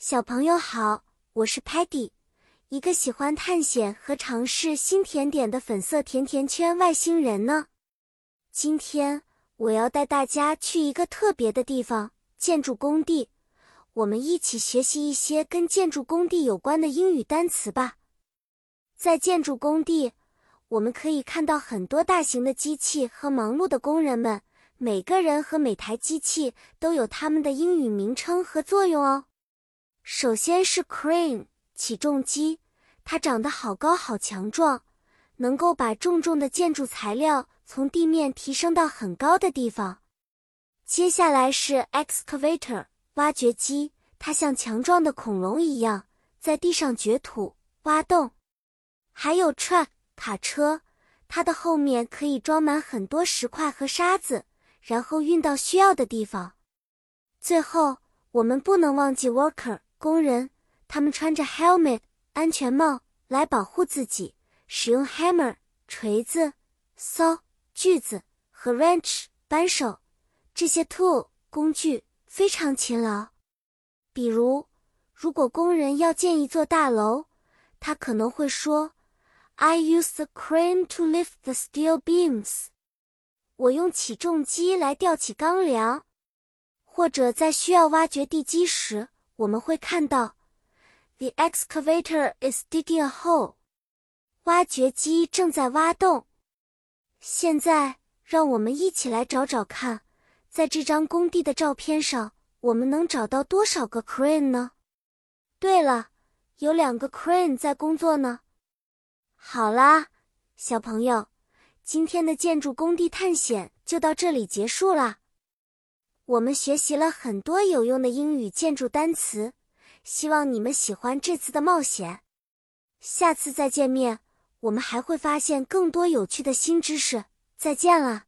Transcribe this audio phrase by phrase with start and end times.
[0.00, 1.02] 小朋友好，
[1.32, 2.12] 我是 Patty，
[2.68, 7.66] 一个喜欢探险和尝试新甜点的粉色甜甜圈外星人呢。
[8.52, 9.22] 今天
[9.56, 13.30] 我要带大家去一个特别的地方——建筑工地。
[13.92, 17.96] 我们一起学习一些跟建筑工地有关的英语单词吧。
[18.94, 20.12] 在建筑工地，
[20.68, 24.42] 我们可以看到很多大型的机器和忙碌的工人们。
[24.76, 29.24] 每个人和每台机器都有他们的英语名称和作用哦。
[30.10, 32.60] 首先是 crane 起重机，
[33.04, 34.82] 它长得好高好强壮，
[35.36, 39.98] 能够把重重的建筑材料从地面提升到很高的地方。
[40.86, 46.06] 接下来是 excavator 挖掘机，它像强壮的恐龙一样
[46.40, 48.30] 在地上掘土挖洞。
[49.12, 50.80] 还有 truck 卡车，
[51.28, 54.46] 它的后面可以装满很多石块和沙子，
[54.80, 56.54] 然后运到需要的地方。
[57.38, 57.98] 最后，
[58.30, 59.80] 我们不能忘记 worker。
[59.98, 60.50] 工人，
[60.86, 62.00] 他们穿着 helmet
[62.32, 64.34] 安全帽来保护自己，
[64.66, 66.52] 使用 hammer 锤子、
[66.96, 67.40] saw
[67.74, 69.98] 锯子和 wrench 扳手
[70.54, 73.28] 这些 tool 工具非常勤劳。
[74.12, 74.66] 比如，
[75.12, 77.26] 如果工人要建一座大楼，
[77.80, 78.92] 他可能会说
[79.56, 82.66] ：“I use the crane to lift the steel beams。”
[83.56, 86.04] 我用起重机来吊起钢梁。
[86.84, 89.08] 或者在需要挖掘地基时。
[89.38, 90.34] 我们会看到
[91.18, 93.54] ，the excavator is digging a hole，
[94.44, 96.26] 挖掘机正在挖洞。
[97.20, 100.00] 现在，让我们一起来找找看，
[100.48, 104.72] 在这张工地的照片上，我们能找到多少个 crane 呢？
[105.60, 106.08] 对了，
[106.58, 108.40] 有两个 crane 在工作呢。
[109.36, 110.08] 好啦，
[110.56, 111.28] 小朋友，
[111.84, 115.20] 今天的建筑工地探险就到这里结束啦。
[116.28, 119.54] 我们学习了很多有用的英语建筑单词，
[120.04, 122.20] 希望你们喜欢这次的冒险。
[123.00, 124.18] 下次再见面，
[124.60, 127.24] 我们还会发现更多有趣的新知识。
[127.56, 128.27] 再见了。